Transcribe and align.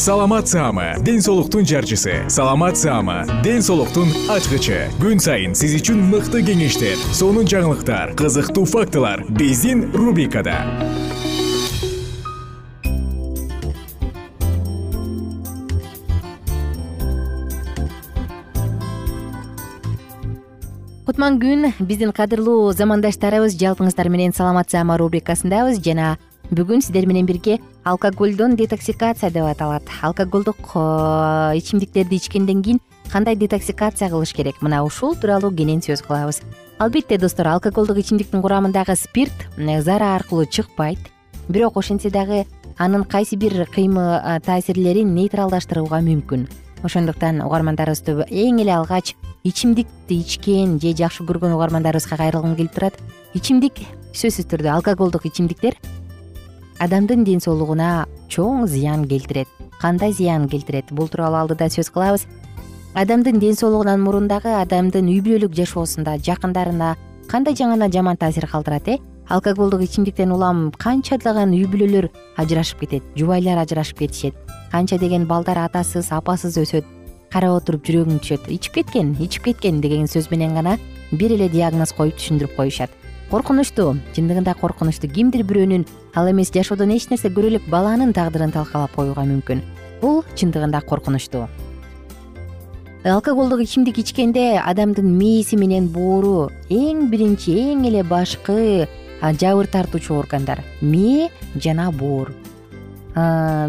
саламат 0.00 0.48
саама 0.48 0.94
ден 1.04 1.20
соолуктун 1.20 1.66
жарчысы. 1.66 2.24
Саламат 2.28 2.78
саама 2.78 3.26
ден 3.44 3.60
соолуктун 3.60 4.08
ачкычы. 4.32 4.88
Күн 4.96 5.20
сайын 5.20 5.52
сиз 5.52 5.74
үчүн 5.76 6.00
мыкты 6.08 6.40
кеңештер 6.40 6.96
сонун 7.12 7.44
жаңылыктар 7.44 8.14
кызыктуу 8.16 8.64
фактылар 8.64 9.26
биздин 9.28 9.90
рубрикада. 9.92 10.56
Кутман 21.04 21.36
күн 21.44 21.74
биздин 21.76 22.16
кадырлуу 22.16 22.72
замандаштарыбыз 22.72 23.60
жалпыңыздар 23.60 24.08
менен 24.08 24.32
саламат 24.32 24.72
саама 24.72 24.96
рубрикасындабыз 24.96 25.84
жана 25.84 26.16
бүгүн 26.50 26.82
сиздер 26.82 27.06
менен 27.06 27.26
бирге 27.26 27.60
алкоголдон 27.86 28.56
детоксикация 28.58 29.30
деп 29.30 29.46
аталат. 29.46 29.84
Алкоголдук 30.02 30.58
э, 30.74 31.58
ичимдиктерди 31.58 32.16
ичкенден 32.16 32.62
кийин 32.62 32.80
кандай 33.12 33.36
детоксикация 33.36 34.08
кылыш 34.08 34.32
керек? 34.34 34.60
Мына 34.60 34.82
ушул 34.82 35.14
тууралуу 35.14 35.54
кенен 35.54 35.80
сөз 35.80 36.02
кылабыз. 36.02 36.42
Албетте 36.78 37.18
достор 37.18 37.46
алкоголдук 37.46 37.98
ичимдиктин 37.98 38.42
курамындагы 38.42 38.96
спирт 38.96 39.46
э, 39.56 39.80
зара 39.80 40.16
аркылуу 40.16 40.46
чыкпайт. 40.46 40.98
Бирок 41.48 41.76
ошентсе 41.76 42.10
дагы 42.10 42.46
анын 42.78 43.04
кайсы 43.04 43.36
бир 43.36 43.66
кыймыл 43.66 44.18
э, 44.18 44.40
таасирлерин 44.40 45.14
нейтралдаштырууга 45.14 46.02
мүмкүн. 46.02 46.48
Ошондуктан 46.82 47.42
угармандарыбызды 47.46 48.26
эң 48.26 48.58
эле 48.64 48.74
алгач 48.74 49.14
ичимдикти 49.44 50.18
ичкен 50.18 50.80
же 50.80 50.96
жакшы 50.98 51.22
көргөн 51.22 51.54
угармандарыбызга 51.54 52.16
кайрылгым 52.16 52.56
келип 52.56 52.74
турат. 52.74 52.98
Ичимдик 53.34 53.84
сөзсүз 54.10 54.50
түрдө 54.50 54.74
алкоголдук 54.74 55.30
ичимдиктер 55.30 55.76
адамдын 56.80 57.26
ден 57.28 57.42
соолугуна 57.44 58.06
чоң 58.32 58.64
зыян 58.66 59.04
келтирет. 59.08 59.48
Кандай 59.80 60.12
зыян 60.16 60.48
келтирет? 60.48 60.88
Бул 60.90 61.08
тууралуу 61.08 61.42
алдыда 61.42 61.68
сөз 61.68 61.90
кылабыз. 61.92 62.24
Адамдын 62.94 63.38
ден 63.38 63.54
соолугунан 63.54 64.00
мурун 64.00 64.28
дагы 64.28 64.54
адамдын 64.62 65.10
үй 65.12 65.20
бүлөлүк 65.20 65.52
жашоосунда 65.54 66.16
жакындарына 66.24 66.96
кандай 67.28 67.54
жагана 67.54 67.90
жаман 67.92 68.16
таасир 68.16 68.46
калтырат 68.48 68.88
э? 68.88 68.98
Алкоголдук 69.28 69.82
ичимдиктен 69.84 70.32
улам 70.32 70.72
канчалаган 70.72 71.52
үй 71.52 71.68
бүлөлөр 71.68 72.08
ажырашып 72.40 72.80
кетет 72.80 73.02
жубайлар 73.14 73.60
ажырашып 73.60 73.98
кетишет. 73.98 74.34
Канча 74.72 74.98
деген 74.98 75.26
балдар 75.26 75.58
атасыз 75.58 76.08
апасыз 76.10 76.56
өсөт 76.56 76.88
карап 77.30 77.60
отуруп 77.60 77.84
жүрөгүң 77.84 78.24
түшөт. 78.24 78.48
Ичип 78.48 78.80
кеткен 78.80 79.14
ичип 79.20 79.44
кеткен 79.44 79.80
деген 79.84 80.08
сөз 80.08 80.32
менен 80.32 80.56
гана 80.56 80.78
бир 81.12 81.36
эле 81.36 81.48
диагноз 81.48 81.92
коюп 81.92 82.16
түшүндүрүп 82.16 82.56
коюшат. 82.56 82.90
Коркунучтуу 83.30 83.94
чындыгында 84.16 84.56
коркунучтуу 84.58 85.10
кимдир 85.12 85.44
бирөөнүн 85.46 85.84
ал 86.14 86.30
эмес 86.30 86.52
жашоодон 86.52 86.90
эч 86.96 87.08
нерсе 87.10 87.28
көрө 87.28 87.54
элек 87.54 87.66
баланын 87.70 88.12
тагдырын 88.12 88.52
талкалап 88.52 88.94
коюуга 88.94 89.26
мүмкүн. 89.28 89.64
Бул 90.00 90.24
чындыгында 90.34 90.80
коркунучтуу 90.86 91.48
алкоголдук 93.04 93.62
ичимдик 93.64 93.98
ичкенде 93.98 94.60
адамдын 94.60 95.06
мээси 95.16 95.56
менен 95.56 95.88
боору 95.88 96.50
эң 96.68 97.08
биринчи 97.08 97.54
эң 97.72 97.86
эле 97.88 98.02
башкы 98.04 98.88
жабыр 99.20 99.66
тартуучу 99.72 100.18
органдар 100.18 100.60
мээ 100.82 101.30
жана 101.56 101.90
боор. 101.90 102.34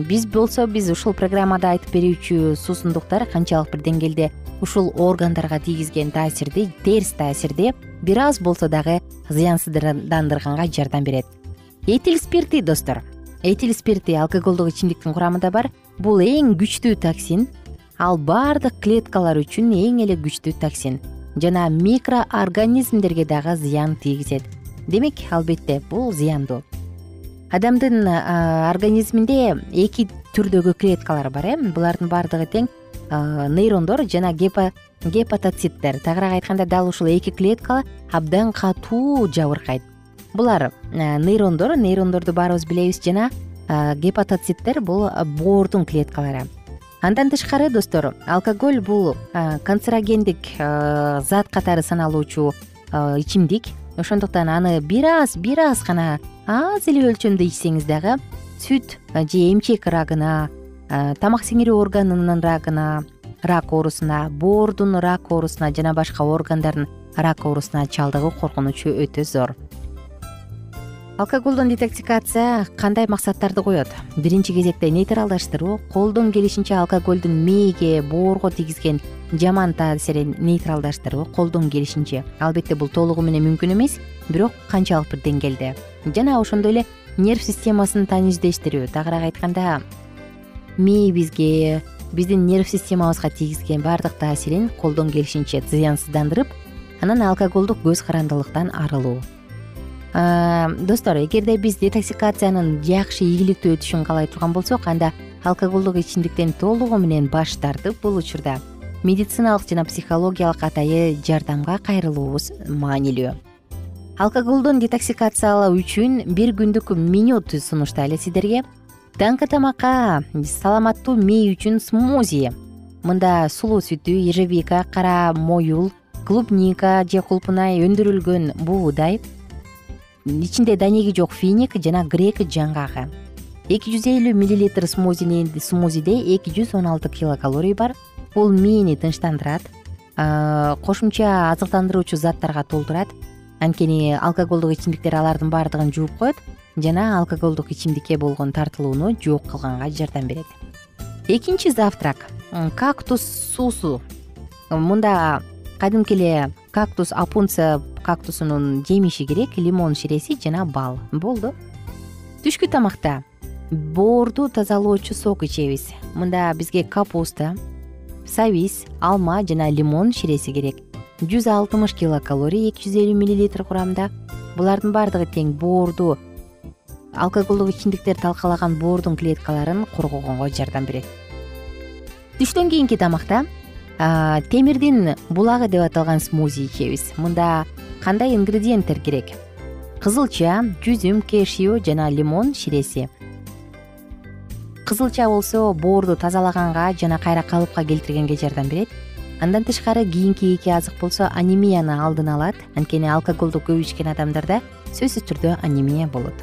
Биз 0.07 0.25
болсо 0.27 0.67
биз 0.67 0.91
ушул 0.91 1.15
программада 1.15 1.71
айтып 1.71 1.95
берүүчү 1.95 2.55
суусундуктар 2.59 3.25
канчалык 3.31 3.71
бир 3.71 3.85
деңгээлде 3.87 4.31
ушул 4.61 4.91
органдарга 4.99 5.59
тийгизген 5.63 6.11
таасирди 6.11 6.67
терс 6.83 7.15
таасирди 7.17 7.71
бир 8.01 8.19
аз 8.27 8.39
болсо 8.39 8.67
дагы 8.69 8.99
зыянсыздандырганга 9.29 10.67
жардам 10.67 11.03
берет 11.03 11.25
этил 11.87 12.17
спирти 12.17 12.61
достор. 12.61 13.03
Этил 13.43 13.73
спирти 13.73 14.13
алкоголдук 14.13 14.69
ичимдиктин 14.69 15.13
курамында 15.13 15.51
бар. 15.51 15.71
Бул 15.97 16.21
эң 16.21 16.53
күчтүү 16.57 16.95
токсин. 17.01 17.47
Ал 17.97 18.17
баардык 18.17 18.79
клеткалар 18.81 19.39
үчүн 19.41 19.73
эң 19.73 20.01
эле 20.05 20.17
күчтүү 20.17 20.53
токсин. 20.61 20.99
Жана 21.35 21.69
микроорганизмдерге 21.69 23.25
дагы 23.25 23.55
зыян 23.55 23.95
тийгизет. 23.95 24.43
Демек 24.87 25.21
албетте 25.31 25.81
бул 25.89 26.11
зыяндуу. 26.13 26.61
Адамдын 27.51 28.07
организминде 28.07 29.57
эки 29.73 30.07
түрдөгү 30.35 30.73
клеткалар 30.77 31.29
бар 31.29 31.45
э. 31.45 31.57
Булардын 31.57 32.09
баардыгы 32.09 32.47
тең 32.47 32.69
нейрондор 33.11 34.05
жана 34.07 34.33
гепатоциттер. 34.33 35.99
Тагыраак 35.99 36.39
айтканда 36.39 36.65
дал 36.65 36.87
ушул 36.87 37.07
эки 37.07 37.31
клетка 37.31 37.83
абдан 38.11 38.53
катуу 38.53 39.27
жабыркайт 39.27 39.90
булар 40.33 40.71
нейрондор 40.91 41.75
нейрондорду 41.77 42.33
баарыбыз 42.33 42.65
билебиз 42.65 43.01
жана 43.03 43.29
гепатоциттер 43.67 44.81
бул 44.81 45.09
боордун 45.37 45.85
клеткалары. 45.85 46.47
Андан 47.01 47.29
тышкары 47.29 47.69
достор 47.69 48.13
алкоголь 48.27 48.79
бул 48.79 49.15
канцерогендик 49.63 50.37
зат 50.57 51.47
катары 51.49 51.81
саналуучу 51.81 52.51
ичимдик. 52.91 53.65
Ошондуктан 53.97 54.49
аны 54.49 54.79
бир 54.79 55.05
аз 55.05 55.35
бир 55.37 55.59
аз 55.59 55.83
гана 55.83 56.19
аз 56.47 56.87
эле 56.87 57.03
өлчөмдө 57.11 57.43
ичсеңиз 57.43 57.83
дагы 57.85 58.15
сүт 58.57 58.95
же 59.13 59.41
эмчек 59.51 59.85
рагына 59.85 60.47
тамак 61.19 61.43
сиңирүү 61.43 61.75
органынын 61.75 62.39
рагына 62.41 63.03
рак 63.43 63.73
оорусуна 63.73 64.29
боордун 64.29 64.95
рак 64.95 65.31
оорусуна 65.31 65.73
жана 65.75 65.93
башка 65.93 66.23
органдардын 66.23 66.87
рак 67.17 67.45
оорусуна 67.45 67.85
чалдыгуу 67.85 68.31
коркунучу 68.39 68.95
өтө 68.95 69.23
зор 69.27 69.55
алкоголдон 71.17 71.69
детоксикация 71.69 72.65
кандай 72.77 73.05
максаттарды 73.07 73.61
коет? 73.61 73.87
Биринчи 74.15 74.53
кезекте 74.53 74.89
нейтралдаштыруу 74.89 75.79
колдон 75.91 76.31
келишинче 76.31 76.75
алкоголдун 76.75 77.43
мээге 77.45 78.01
боорго 78.01 78.49
тийгизген 78.49 79.01
жаман 79.31 79.73
таасирин 79.73 80.35
нейтралдаштыруу 80.39 81.25
колдон 81.25 81.69
келишинче. 81.69 82.23
Албетте 82.39 82.75
бул 82.75 82.89
толугу 82.89 83.21
менен 83.21 83.43
мүмкүн 83.43 83.73
эмес 83.73 83.99
бирок 84.29 84.51
канчалык 84.69 85.11
бир 85.11 85.19
деңгээлде. 85.19 85.75
Жана 86.15 86.39
ошондой 86.39 86.71
эле 86.71 86.85
нерв 87.17 87.43
системасын 87.43 88.07
таниждештирүү 88.07 88.87
тагыраак 88.93 89.29
айтканда 89.31 89.81
мээбизге 90.77 91.83
биздин 92.13 92.45
нерв 92.47 92.69
системабызга 92.69 93.29
тийгизген 93.29 93.81
баардык 93.81 94.17
таасирин 94.17 94.69
колдон 94.81 95.11
келишинче 95.11 95.61
зыянсыздандырып 95.61 96.47
анан 97.01 97.21
алкоголдук 97.21 97.83
көз 97.83 98.03
карандылыктан 98.07 98.71
арылуу 98.73 99.19
достор 100.13 101.17
эгерде 101.17 101.57
биз 101.57 101.77
детоксикациянын 101.79 102.81
жакшы 102.83 103.23
ийгиликтүү 103.23 103.77
өтүшүн 103.77 104.03
каалай 104.03 104.27
турган 104.27 104.51
болсок 104.53 104.87
анда 104.87 105.13
алкоголдук 105.43 105.95
ичимдиктен 105.97 106.53
толугу 106.59 106.97
менен 106.97 107.29
баш 107.31 107.55
тартып 107.55 108.01
бул 108.01 108.17
учурда 108.17 108.59
медициналык 109.03 109.69
жана 109.69 109.85
психологиялык 109.85 110.63
атайы 110.63 111.15
жардамга 111.25 111.79
кайрылуубуз 111.79 112.51
маанилүү. 112.67 113.33
Алкоголдон 114.19 114.79
детоксикациялоо 114.83 115.71
үчүн 115.73 116.35
бир 116.35 116.51
күндүк 116.53 116.93
меню 116.93 117.41
сунуштайлы 117.41 118.17
сиздерге. 118.17 118.63
Таңкы 119.17 119.47
тамакка 119.47 120.23
саламаттуу 120.33 121.15
мээ 121.15 121.55
үчүн 121.55 121.79
смузи 121.79 122.51
мында 123.03 123.49
сулуу 123.49 123.81
сүтү 123.81 124.13
ежевика 124.29 124.85
кара 124.93 125.33
моюл 125.33 125.91
клубника 126.27 127.03
же 127.03 127.21
кулпунай 127.21 127.81
өндүрүлгөн 127.81 128.53
буудай 128.61 129.19
ичинде 130.25 130.75
данеги 130.77 131.13
жок 131.15 131.31
финик 131.31 131.75
жана 131.83 132.03
грек 132.05 132.41
жаңгагы. 132.41 133.09
Эки 133.69 133.91
жүз 133.93 134.07
элүү 134.09 134.33
миллилитр 134.35 134.87
смузиде 134.87 136.17
эки 136.35 136.51
жүз 136.51 136.75
он 136.77 136.87
алты 136.87 137.09
килокалорий 137.09 137.73
бар. 137.73 137.95
Бул 138.35 138.49
мээни 138.49 138.95
тынчтандырат 138.95 139.61
кошумча 140.15 141.51
азыктандыруучу 141.51 142.17
заттарга 142.17 142.63
толтурат. 142.63 143.07
Анткени 143.59 144.17
алкоголдук 144.19 144.73
ичимдиктер 144.73 145.15
алардын 145.15 145.49
баардыгын 145.49 145.93
жууп 145.93 146.11
коет 146.19 146.35
жана 146.75 147.19
алкоголдук 147.19 147.71
ичимдикке 147.71 148.17
болгон 148.17 148.51
тартылууну 148.51 149.15
жок 149.21 149.47
кылганга 149.47 149.89
жардам 149.89 150.27
берет. 150.27 150.45
Экинчи 151.27 151.69
завтрак 151.69 152.27
кактус 152.75 153.21
суусу. 153.21 154.01
Мында 154.69 155.41
кадимки 155.81 156.13
эле 156.13 156.53
кактус 156.69 157.09
апунца 157.11 157.81
кактусунун 158.03 158.85
жемиши 158.87 159.25
керек 159.25 159.57
лимон 159.57 159.95
ширеси 159.95 160.37
жана 160.37 160.63
бал. 160.63 160.99
Болду. 161.11 161.55
Түшкү 162.43 162.69
тамакта 162.69 163.23
боорду 163.71 164.47
тазалоочу 164.47 165.15
сок 165.15 165.41
ичебиз. 165.41 165.87
Мында 166.13 166.53
бизге 166.53 166.83
капуста 166.83 167.55
сабиз 168.27 168.85
алма 169.01 169.41
жана 169.41 169.71
лимон 169.71 170.13
ширеси 170.13 170.53
керек. 170.53 170.75
Жүз 171.21 171.49
алтымыш 171.49 171.95
килокалорий 171.97 172.69
эки 172.69 172.85
жүз 172.85 172.99
элүү 173.01 173.17
миллилитр 173.17 173.63
курамда. 173.65 174.11
Булардын 174.57 174.93
баардыгы 174.93 175.25
тең 175.33 175.55
боорду 175.57 176.19
алкоголдук 177.15 177.73
ичимдиктер 177.73 178.21
талкалаган 178.21 178.77
боордун 178.77 179.17
клеткаларын 179.17 179.87
коргогонго 179.95 180.49
жардам 180.53 180.85
берет. 180.85 181.09
Түштөн 182.37 182.69
кийинки 182.69 182.97
тамакта 182.97 183.47
темирдин 183.97 185.15
булагы 185.29 185.67
деп 185.67 185.83
аталган 185.85 186.19
смузи 186.19 186.65
ичебиз 186.65 187.13
мында 187.17 187.65
кандай 188.03 188.35
ингредиенттер 188.35 188.99
керек? 188.99 189.33
Кызылча 190.01 190.63
жүзүм 190.81 191.21
кешью 191.21 191.77
жана 191.85 192.09
лимон 192.09 192.55
ширеси. 192.55 193.09
Кызылча 194.85 195.27
болсо 195.29 195.73
боорду 195.73 196.15
тазалаганга 196.15 196.93
жана 196.99 197.19
кайра 197.19 197.43
калыпка 197.43 197.85
келтиргенге 197.85 198.35
жардам 198.35 198.67
берет. 198.67 198.89
Андан 199.39 199.63
тышкары 199.63 200.05
кийинки 200.05 200.55
эки 200.55 200.69
азык 200.69 200.93
болсо 200.99 201.29
анемияны 201.33 202.01
алдын 202.01 202.29
алат. 202.29 202.55
Анткени 202.75 203.07
алкоголду 203.07 203.59
көп 203.59 203.81
ичкен 203.85 204.09
адамдарда 204.09 204.61
сөзсүз 204.93 205.23
түрдө 205.29 205.59
анемия 205.61 206.07
болот. 206.07 206.33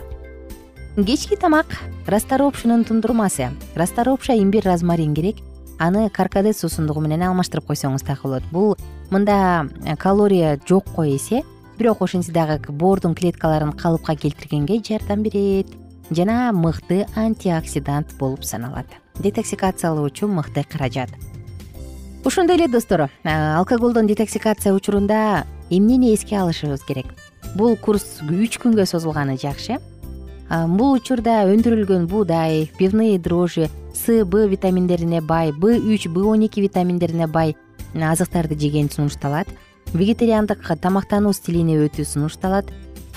Кечки 0.96 1.36
тамак 1.36 1.66
расторопшунун 2.06 2.84
тундурмасы. 2.84 3.50
Расторопша 3.74 4.38
имбирь 4.38 4.66
розмарин 4.66 5.14
керек 5.14 5.36
аны 5.78 6.10
каркаде 6.10 6.52
суусундугу 6.52 7.00
менен 7.00 7.22
алмаштырып 7.28 7.68
койсоңуз 7.70 8.04
так 8.06 8.22
болот. 8.22 8.42
Бул 8.50 8.76
мында 9.10 9.68
э, 9.84 9.96
калория 9.96 10.58
жокко 10.68 11.06
эсе 11.06 11.44
бирок 11.78 12.02
ошентсе 12.02 12.32
дагы 12.32 12.72
боордун 12.72 13.14
клеткаларын 13.14 13.72
калыпка 13.72 14.16
келтиргенге 14.16 14.82
жардам 14.82 15.22
берет. 15.22 15.66
Жана 16.10 16.52
мыкты 16.52 17.06
антиоксидант 17.14 18.14
болуп 18.18 18.44
саналат. 18.44 18.86
Детоксикациялоочу 19.18 20.26
мыкты 20.26 20.64
каражат. 20.64 21.10
Ошондой 22.24 22.56
эле 22.56 22.68
достор. 22.68 23.10
Э, 23.24 23.54
алкоголдон 23.56 24.06
детоксикация 24.06 24.72
учурунда 24.72 25.46
эмнени 25.70 26.14
эске 26.14 26.36
алышыбыз 26.36 26.82
керек? 26.84 27.06
Бул 27.54 27.76
курс 27.76 28.20
үч 28.22 28.58
күнгө 28.58 28.84
созулганы 28.86 29.38
жакшы. 29.38 29.78
Бул 30.48 30.94
учурда 30.96 31.44
өндүрүлгөн 31.44 32.06
буудай 32.08 32.70
пивные 32.78 33.18
дрожжи 33.18 33.68
с 33.98 34.24
б 34.24 34.46
витаминдерине 34.46 35.20
бай 35.20 35.52
б 35.52 35.76
үч 35.78 36.06
б 36.08 36.22
он 36.22 36.46
эки 36.46 36.60
витаминдерине 36.60 37.26
бай 37.26 37.56
азыктарды 37.94 38.54
жеген 38.54 38.90
сунушталат. 38.90 39.48
Вегетариандык 39.92 40.62
тамактануу 40.80 41.32
стилине 41.32 41.78
өтүү 41.82 42.04
сунушталат. 42.04 42.70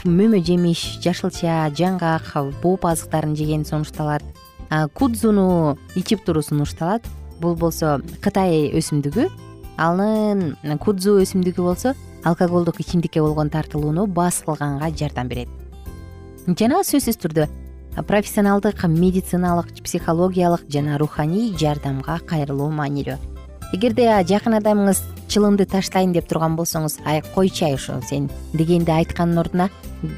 Мөмө 0.04 0.42
жемиш 0.42 0.98
жашылча 1.04 1.70
жаңгак 1.78 2.34
боп 2.64 2.86
азыктарын 2.86 3.36
жеген 3.36 3.66
сунушталат. 3.66 4.24
Кудзуну 4.94 5.78
ичип 5.96 6.26
туруу 6.26 6.42
сунушталат. 6.42 7.06
Бул 7.40 7.56
болсо 7.56 8.02
кытай 8.22 8.72
өсүмдүгү 8.74 9.30
анын 9.78 10.78
кудзу 10.80 11.20
өсүмдүгү 11.22 11.62
болсо 11.62 11.94
алкоголдук 12.24 12.80
ичимдикке 12.82 13.22
болгон 13.22 13.50
тартылууну 13.50 14.08
бас 14.08 14.42
кылганга 14.46 14.90
жардам 14.90 15.28
берет. 15.28 15.50
Жана 16.48 16.82
сөзсүз 16.86 17.18
түрдө 17.22 17.48
профессионалдык 17.96 18.84
медициналык 18.84 19.84
психологиялык 19.84 20.62
жана 20.70 20.98
руханий 20.98 21.56
жардамга 21.58 22.20
кайрылуу 22.20 22.70
маанилүү. 22.72 23.18
Эгерде 23.74 24.08
жакын 24.28 24.58
адамыңыз 24.60 25.02
чылымды 25.32 25.66
таштайын 25.66 26.12
деп 26.14 26.28
турган 26.28 26.58
болсоңуз 26.60 27.00
ай 27.06 27.22
койчу 27.36 27.66
ай 27.66 27.76
ошо 27.76 28.02
сен 28.08 28.30
дегенди 28.54 28.92
айткандын 28.92 29.40
ордуна 29.40 29.70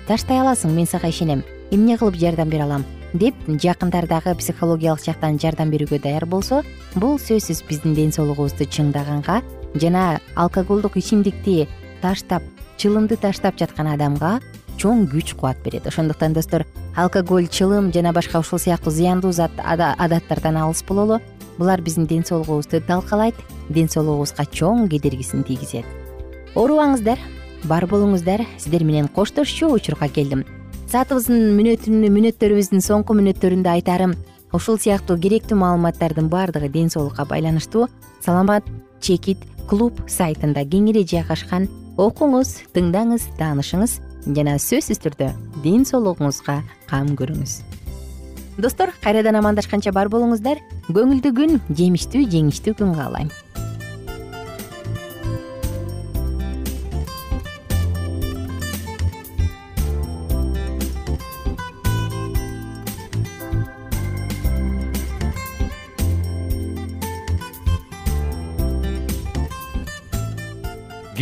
таштай 0.08 0.42
аласың 0.42 0.74
мен 0.74 0.90
сага 0.90 1.10
ишенем 1.10 1.44
эмне 1.72 1.98
кылып 1.98 2.18
жардам 2.18 2.50
бере 2.50 2.64
алам? 2.64 2.86
деп 3.14 3.36
жакындары 3.48 4.08
дагы 4.10 4.34
психологиялык 4.36 5.06
жактан 5.06 5.38
жардам 5.38 5.70
берүүгө 5.70 6.02
даяр 6.02 6.26
болсо 6.26 6.64
бул 6.96 7.20
сөзсүз 7.22 7.62
биздин 7.70 7.94
ден 7.94 8.12
соолугубузду 8.12 8.66
чыңдаганга 8.66 9.42
жана 9.76 10.20
алкоголдук 10.36 10.98
ичимдикти 10.98 11.68
таштап 12.02 12.42
чылымды 12.78 13.18
таштап 13.22 13.60
жаткан 13.62 13.92
адамга 13.94 14.40
чоң 14.82 15.06
күч 15.12 15.36
кубат 15.38 15.62
берет. 15.64 15.86
Ошондуктан 15.88 16.34
достор 16.34 16.66
алкоголь 16.96 17.48
чылым 17.48 17.92
жана 17.94 18.14
башка 18.14 18.40
ушул 18.40 18.60
сыяктуу 18.60 18.92
зыяндуу 18.92 19.32
зат 19.32 19.52
адаттардан 19.58 20.58
алыс 20.58 20.84
бололу. 20.84 21.20
Булар 21.58 21.82
биздин 21.82 22.08
ден 22.08 22.26
соолугубузду 22.26 22.82
талкалайт 22.82 23.36
ден 23.70 23.90
соолугубузга 23.90 24.44
чоң 24.46 24.90
кедергисин 24.90 25.44
тийгизет. 25.44 25.86
Оорубаңыздар 26.56 27.20
бар 27.64 27.86
болуңуздар. 27.86 28.46
Сиздер 28.58 28.84
менен 28.84 29.08
коштошчу 29.08 29.70
учурга 29.74 30.08
келдим. 30.08 30.46
Саатыбыздын 30.92 31.56
мүнөттөрүбүздүн 31.58 32.82
соңку 32.82 33.16
мүнөттөрүндө 33.18 33.70
айтарым 33.70 34.14
ушул 34.54 34.78
сыяктуу 34.78 35.18
керектүү 35.18 35.58
маалыматтардын 35.58 36.30
баардыгы 36.30 36.70
ден 36.70 36.90
соолукка 36.94 37.26
байланыштуу 37.26 37.88
саламат 38.22 38.68
чекит 39.02 39.42
клуб 39.70 39.98
сайтында 40.08 40.62
кеңири 40.70 41.02
жайгашкан 41.10 41.66
окуңуз 41.98 42.60
тыңдаңыз 42.76 43.26
таанышыңыз 43.40 43.98
жана 44.38 44.60
сөзсүз 44.62 45.02
түрдө 45.02 45.32
ден 45.66 45.88
соолугуңузга 45.90 46.62
кам 46.94 47.16
көрүңүз. 47.18 47.62
Достор 48.62 48.94
кайрадан 49.02 49.40
амандашканча 49.40 49.94
бар 49.96 50.12
болуңуздар. 50.14 50.62
Көңүлдүү 50.94 51.34
күн 51.40 51.58
жемиштүү 51.74 52.28
жеңиштүү 52.30 52.78
күн 52.78 52.94
каалайм 53.00 53.34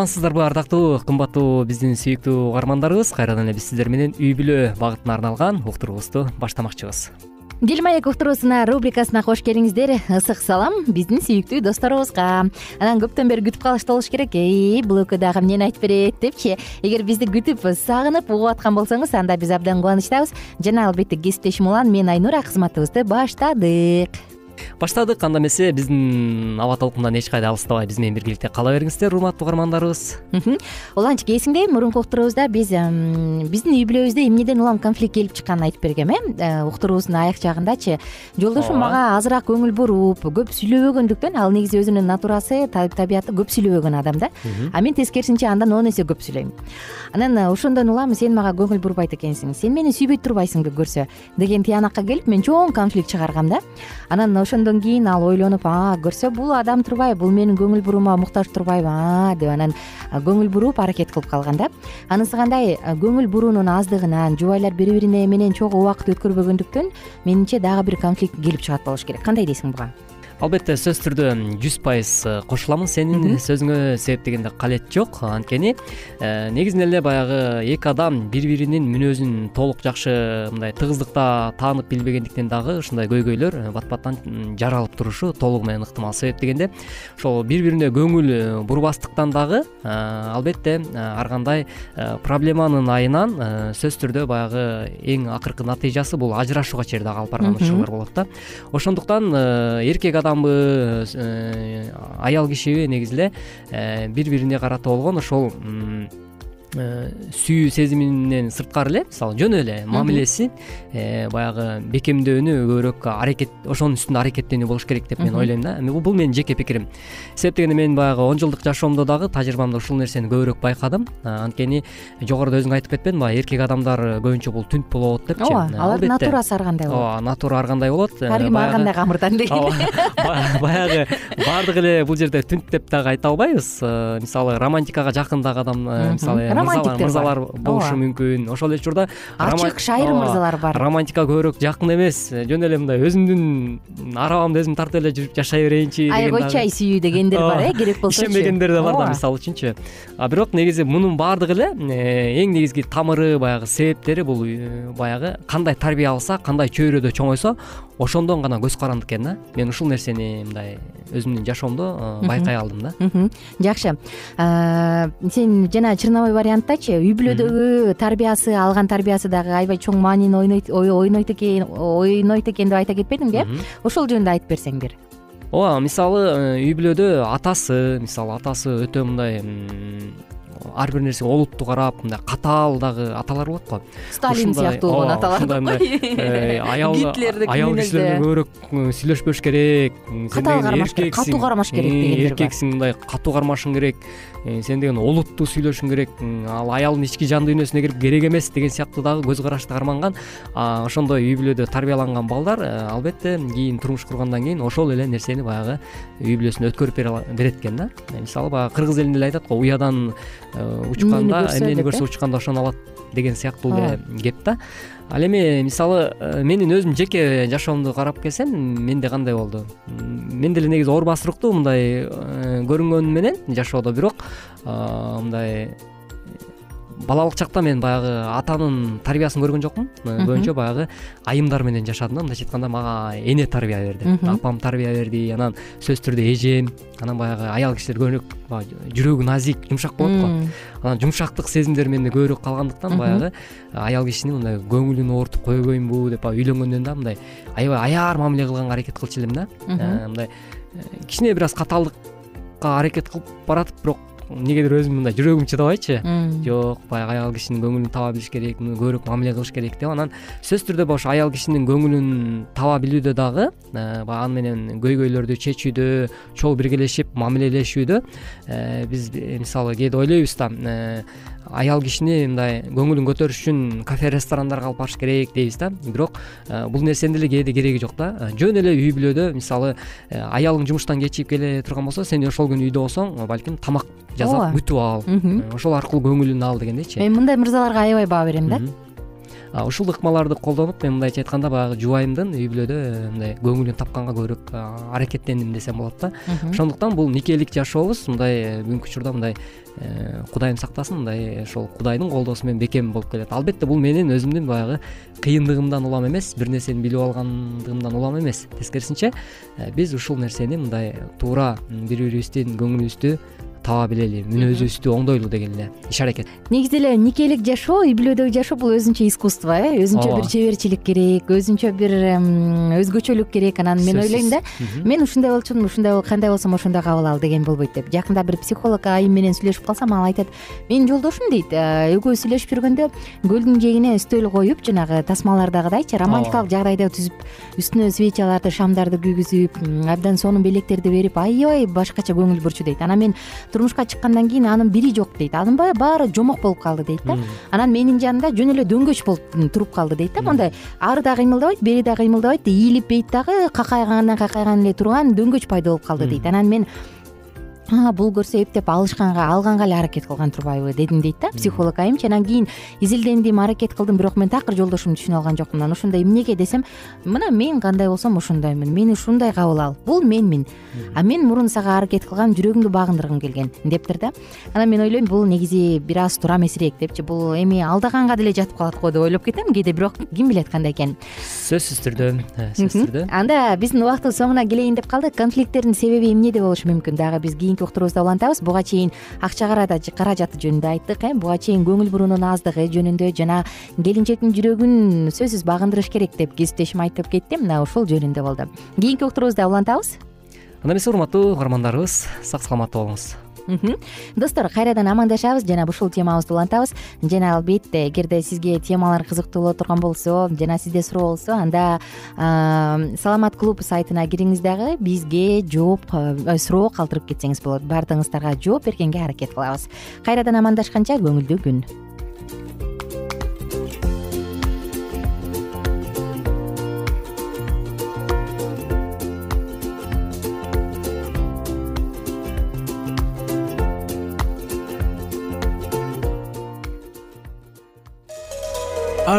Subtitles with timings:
[0.00, 3.10] амансыздарбы ардактуу кымбаттуу биздин сүйүктүү угармандарыбыз.
[3.12, 7.10] Кайрадан эле биз сиздер менен үй бүлө багытына арналган уктуруубузду баштамакчыбыз.
[7.60, 9.98] Дил маек уктуруусуна рубрикасына кош келиңиздер.
[10.08, 12.48] Ысык салам биздин сүйүктүү досторубузга.
[12.80, 14.32] Анан көптөн бери күтүп калышты болуш керек.
[14.40, 16.56] Эй бул экөө дагы эмнени айтып берет депчи?
[16.80, 20.32] Эгер бизди күтүп сагынып угуп аткан болсоңуз анда биз абдан кубанычтабыз.
[20.64, 24.16] Жана албетте кесиптешим улан мен айнура кызматыбызды баштадык
[24.80, 29.46] баштадык анда эмесе биздин аба толкундан эч кайда алыстабай биз менен биргеликте кала бериңиздер урматтуу
[29.46, 30.18] угармандарыбыз.
[30.96, 36.10] Уланчык эсиңдеби мурунку уктуруубузда биз биздин үй бүлөбүздө эмнеден улам конфликт келип чыкканын айтып бергем
[36.10, 37.98] э, э уктуруубуздун аяк жагындачы.
[38.38, 44.18] Жолдошум мага азыраак көңүл буруп көп сүйлөбөгөндүктөн ал негизи өзүнүн натурасы табияты көп сүйлөбөгөн адам
[44.18, 44.30] да.
[44.72, 46.52] А мен тескерисинче андан он эсе көп сүйлөйм.
[47.12, 49.54] Анан э, ошондон улам сен мага көңүл бурбайт экенсиң.
[49.54, 51.06] Сен мени сүйбөй турбайсыңбы көрсө.
[51.36, 53.60] Деген тыянакка келип мен чоң конфликт чыгаргам да.
[54.08, 58.50] Анан ошондон кийин ал ойлонуп а көрсө бул адам турбайбы бул менин көңүл буруума муктаж
[58.50, 59.74] турбайбы а деп анан
[60.10, 61.70] көңүл буруп аракет кылып калган да.
[62.08, 62.74] Анысы кандай?
[62.82, 66.90] Көңүл буруунун аздыгынан жубайлар бири бири менен чогуу убакыт өткөрбөгөндүктөн
[67.24, 69.22] менимче дагы бир конфликт келип чыгат болуш керек.
[69.22, 69.92] Кандай дейсиң буга
[70.40, 71.24] албетте сөзсүз түрдө
[71.60, 75.18] жүз пайыз э, кошуламын сенин сөзүңө себеп дегенде калет жок.
[75.26, 81.90] Анткени э, негизинен эле баягы эки адам бири биринин мүнөзүн толук жакшы мындай тыгыздыкта таанып
[81.92, 84.16] билбегендиктен дагы ушундай көйгөйлөр э, бат баттан
[84.56, 86.70] жаралып турушу толугу менен ыктымал себеп дегенде
[87.18, 91.66] ошол бири бирине көңүл бурбастыктан дагы албетте ар кандай
[92.24, 93.36] проблеманын айынан
[93.76, 94.64] сөзсүз түрдө баягы
[95.04, 98.26] эң акыркы натыйжасы бул ажырашууга чейин дагы алып барган учурлар болот да.
[98.72, 105.52] Ошондуктан эркек адам Э, аял кишиби негизи эле бири бирине карата болгон ошол
[106.74, 110.50] сүйүү сезиминен сырткары эле мисалы жөн эле мамилеси
[110.92, 115.76] э, баягы бекемдөөнү көбүрөөк аракет ошонун үстүндө аракеттенүү болуш керек деп мен ойлойм да.
[115.80, 116.86] Бул менин жеке пикирим.
[117.34, 121.06] Себеп дегенде мен баягы он жылдык жашоомдо дагы тажрыйбамда ушул нерсени көбүрөөк байкадым.
[121.24, 121.82] Анткени
[122.22, 125.50] жогоруда өзүң айтып кетпедиңби эркек адамдар көбүнчө бул түнт болот депчи.
[125.50, 127.00] Ооба алардын натурасы ар кандай болот.
[127.00, 128.22] Ооба натура ар кандай болот.
[128.22, 129.74] Ар ким ар кандай камырдан деген.
[130.62, 131.06] Баягы
[131.46, 133.70] баардыгы эле бул жерде түнт деп дагы айта албайбыз.
[133.82, 135.84] Э, мисалы романтикага жакын дагы адам
[136.14, 140.76] мисалы мырзалар болушу мүмкүн ошол эле учурда ачык шайыр мырзалар бар.
[140.76, 142.30] романтикага көбүрөөк жакын эмес.
[142.30, 147.00] Жөн эле мындай өзүмдүн арабамды өзүм тартып эле жүрүп жашай берейинчи ай койчу ай сүйүү
[147.00, 149.74] дегендер бар э керек болсочу ишенбегендер да бар да мисалы үчүнчү.
[150.18, 155.36] А бирок негизи мунун баардыгы эле э, эң негизги тамыры баягы себептери бул э, баягы
[155.46, 157.56] кандай тарбия алса кандай чөйрөдө чоңойсо
[157.98, 159.36] ошондон гана көз каранды экен да.
[159.56, 160.78] Мен ушул нерсени мындай
[161.12, 161.90] өзүмдүн жашоомдо
[162.22, 162.92] э, байкай алдым да.
[163.60, 163.96] Жакшы.
[164.36, 166.98] Сен жана черновой варианттачы.
[166.98, 172.94] Үй бүлөдөгү тарбиясы алган тарбиясы дагы аябай чоң маанини ойнойт экен ойнойт экен деп айта
[172.94, 173.46] кетпедиңби э
[173.84, 174.96] ошол жөнүндө айтып берсең бир
[175.52, 179.40] ооба мисалы үй бүлөдө атасы мисалы атасы өтө мындай
[180.76, 183.80] ар бир нерсеге олуттуу карап мындай катаал дагы аталар болот го.
[184.12, 185.80] Сталин сыяктуу болгон аталар
[186.72, 186.94] аял
[187.48, 188.48] аял кишилерге көбүрөөк
[188.98, 189.96] сүйлөшпөш керек
[190.32, 192.36] катаал кармаш керек катуу кармаш керек дегендер бар.
[192.36, 193.96] эркексиң мындай катуу кармашың керек
[194.44, 196.12] сен деген олуттуу сүйлөшүң керек
[196.48, 200.16] ал аялдын ички жан дүйнөсүнө кирип керек эмес деген сыяктуу дагы көз карашты карманган
[200.54, 205.78] ошондой үй бүлөдө тарбияланган балдар э, албетте кийин турмуш кургандан кийин ошол эле нерсени баягы
[206.20, 207.02] үй бүлөсүнө өткөрүп
[207.36, 207.90] берет экен да.
[208.18, 210.14] Мисалы баягы кыргыз элинде эле айтат го уядан
[210.54, 212.76] учканда эмнени көрсө учканда ошону алат
[213.12, 214.56] деген сыяктуу эле кеп да
[215.10, 218.50] ал эми мисалы э, менин өзүмдүн жеке жашоомду карап келсем
[218.86, 219.64] менде кандай болду?
[219.86, 224.22] Мен деле негизи оор басырлыктуу мындай э, көрүнгөнүм менен жашоодо бирок
[224.64, 225.74] мындай
[227.06, 229.88] балалык чакта мен баягы атанын тарбиясын көргөн жокмун.
[230.04, 230.88] Көбүнчө баягы
[231.24, 232.22] айымдар менен жашадым да.
[232.22, 234.18] Мындайча айтканда мага эне тарбия берди.
[234.28, 239.96] Апам тарбия берди анан сөзсүз түрдө эжем анан баягы аял кишилер көбүрөөк жүрөгү назик жумшак
[239.96, 240.30] болот го.
[240.82, 243.32] Анан жумшактык сезимдер менде көбүрөөк калгандыктан баягы
[243.72, 247.18] аял кишинин мындай көңүлүн оорутуп койбоймунбу деп баягы үйлөнгөндөн да мындай
[247.56, 249.48] аябай аяар мамиле кылганга аракет кылчу элем да.
[249.66, 250.28] Э, мындай
[250.74, 253.98] э, кичине бир аз катаалдыкка аракет кылып баратып бирок
[254.30, 256.00] эмнегедир өзүм мындай жүрөгүм чыдабайчы.
[256.44, 259.90] Жок баягы аял кишинин көңүлүн таба билиш керек көбүрөөк мамиле кылыш керек деп.
[259.90, 262.06] Анан сөзсүз түрдө ошо аял кишинин көңүлүн
[262.54, 265.88] таба билүүдө дагы э, баягы аны менен көйгөйлөрдү чечүүдө
[266.34, 268.00] чогуу биргелешип мамилелешүүдө
[268.46, 271.02] э, биз мисалы кээде ойлойбуз да э,
[271.52, 275.70] аял кишини мындай көңүлүн көтөрүш үчүн кафе ресторандарга алып барыш керек дейбиз да.
[275.70, 276.18] Бирок
[276.48, 278.12] э, бул нерсенин деле кээде кереги жок да.
[278.20, 279.74] Э, жөн эле үй бүлөдө мисалы
[280.10, 283.86] э, аялың жумуштан кечигип келе турган болсо сен ошол күнү үйдө болсоң балким тамак
[284.20, 285.04] жасап күтүп ал.
[285.56, 288.60] Ошол аркылуу көңүлүн ал дегендейчи мен мындай мырзаларга аябай баа берем да.
[289.66, 292.76] Ушул ыкмаларды колдонуп мен мындайча айтканда баягы жубайымдын үй бүлөдө
[293.16, 294.52] мындай көңүлүн тапканга көбүрөөк
[294.94, 296.12] аракеттендим десем болот да.
[296.52, 299.34] Ошондуктан бул никелик жашообуз мындай бүгүнкү учурда мындай
[299.69, 299.69] Э,
[300.32, 303.32] кудайым сактасын мындай ошол кудайдын колдоосу менен бекем болуп келет.
[303.32, 304.80] Албетте бул менин өзүмдүн баягы
[305.24, 308.46] кыйындыгымдан улам эмес бир нерсени билип алгандыгымдан улам эмес.
[308.58, 309.12] Тескерисинче
[309.56, 313.16] э, биз ушул нерсени мындай туура бири бирибиздин көңүлүбүздү
[313.64, 316.28] таба билели мүнөзүбүздү оңдойлу деген эле иш аракет.
[316.52, 321.30] Негизи эле никелик жашоо үй бүлөдөгү жашоо бул өзүнчө искусство э өзүнчө бир чеберчилик керек
[321.36, 321.94] өзүнчө бир
[322.80, 324.40] өзгөчөлүк керек анан мен ойлойм да.
[324.84, 327.90] Мен ушундай болчумун ушундай кандай болсом ошондой кабыл ал деген болбойт деп.
[327.92, 330.28] Жакында бир психолог айым менен сүйлөшүп калсам ал айтат
[330.68, 331.52] менин жолдошум дейт.
[331.52, 332.90] «Э, экөөбүз сүйлөшүп жүргөндө
[333.24, 337.24] көлдүн жээгине үстөл коюп жанагы тасмалардагыдайчы романтикалык жагдайды түзүп
[337.60, 342.82] үстүнө свечаларды шамдарды күйгүзүп абдан сонун белектерди берип аябай башкача көңүл бурчу дейт.
[342.82, 343.14] Анан мен
[343.52, 345.34] турмушка чыккандан кийин анын бири жок дейт.
[345.34, 347.18] Анын баары жомок болуп калды дейт да.
[347.50, 350.22] Анан менин жанымда жөн эле дөңгөч болуп туруп калды дейт да.
[350.22, 355.46] Моундай ары да кыймылдабайт бери да кыймылдабайт ийилип бейт дагы какайгандан какайган эле турган дөңгөч
[355.48, 356.26] пайда болуп калды дейт.
[356.26, 356.66] Анан мен
[357.70, 362.24] бул көрсө эптеп алышканга алганга эле аракет кылган турбайбы дедим дейт да психолог айымчы анан
[362.24, 362.48] кийин
[362.80, 366.64] изилдендим аракет кылдым бирок мен такыр жолдошумду түшүнө алган жокмун анан ошондой эмнеге десем
[367.04, 370.46] мына мен кандай болсом ошондоймун мени ушундай кабыл ал бул менмин.
[370.94, 374.12] А мен мурун сага аракет кылгам жүрөгүңдү багындыргым келген дептир да.
[374.54, 377.02] Анан мен ойлойм бул негизи бир аз туура эмесирээк депчи.
[377.02, 380.72] Бул эми алдаганга деле жатып калат го деп ойлоп кетем кээде бирок ким билет кандай
[380.72, 380.96] экенин.
[381.48, 386.40] Сөзсүз түрдө э, сөзсүз түрдө анда биздин убактыбыз соңуна келейин деп калдык конфликттердин себеби эмнеде
[386.40, 386.96] болушу мүмкүн?
[386.96, 388.42] Дагы биз кийинки уктуруубузда улантабыз.
[388.42, 391.14] Буга чейин акча каражаты жөнүндө айттык э.
[391.14, 393.44] Буга чейин көңүл буруунун аздыгы жөнүндө жана
[393.78, 398.50] келинчектин жүрөгүн сөзсүз багындырыш керек деп кесиптешим айтып кетти мына ушул жөнүндө болду.
[398.76, 399.96] Кийинки уктуруубузда улантабыз.
[400.62, 403.14] Анда эмесе урматтуу угармандарыбыз сак саламатта болуңуз
[404.16, 406.74] достор кайрадан амандашабыз жана ушул темабызды улантабыз.
[407.02, 411.80] Жана албетте эгерде сизге темалар кызыктуу боло турган болсо жана сизде суроо болсо анда
[412.16, 417.62] саламат клуб сайтына кириңиз дагы бизге жооп э, суроо калтырып кетсеңиз болот.
[417.62, 419.68] Баардыгыңыздарга жооп бергенге аракет кылабыз.
[420.04, 421.64] Кайрадан амандашканча көңүлдүү күн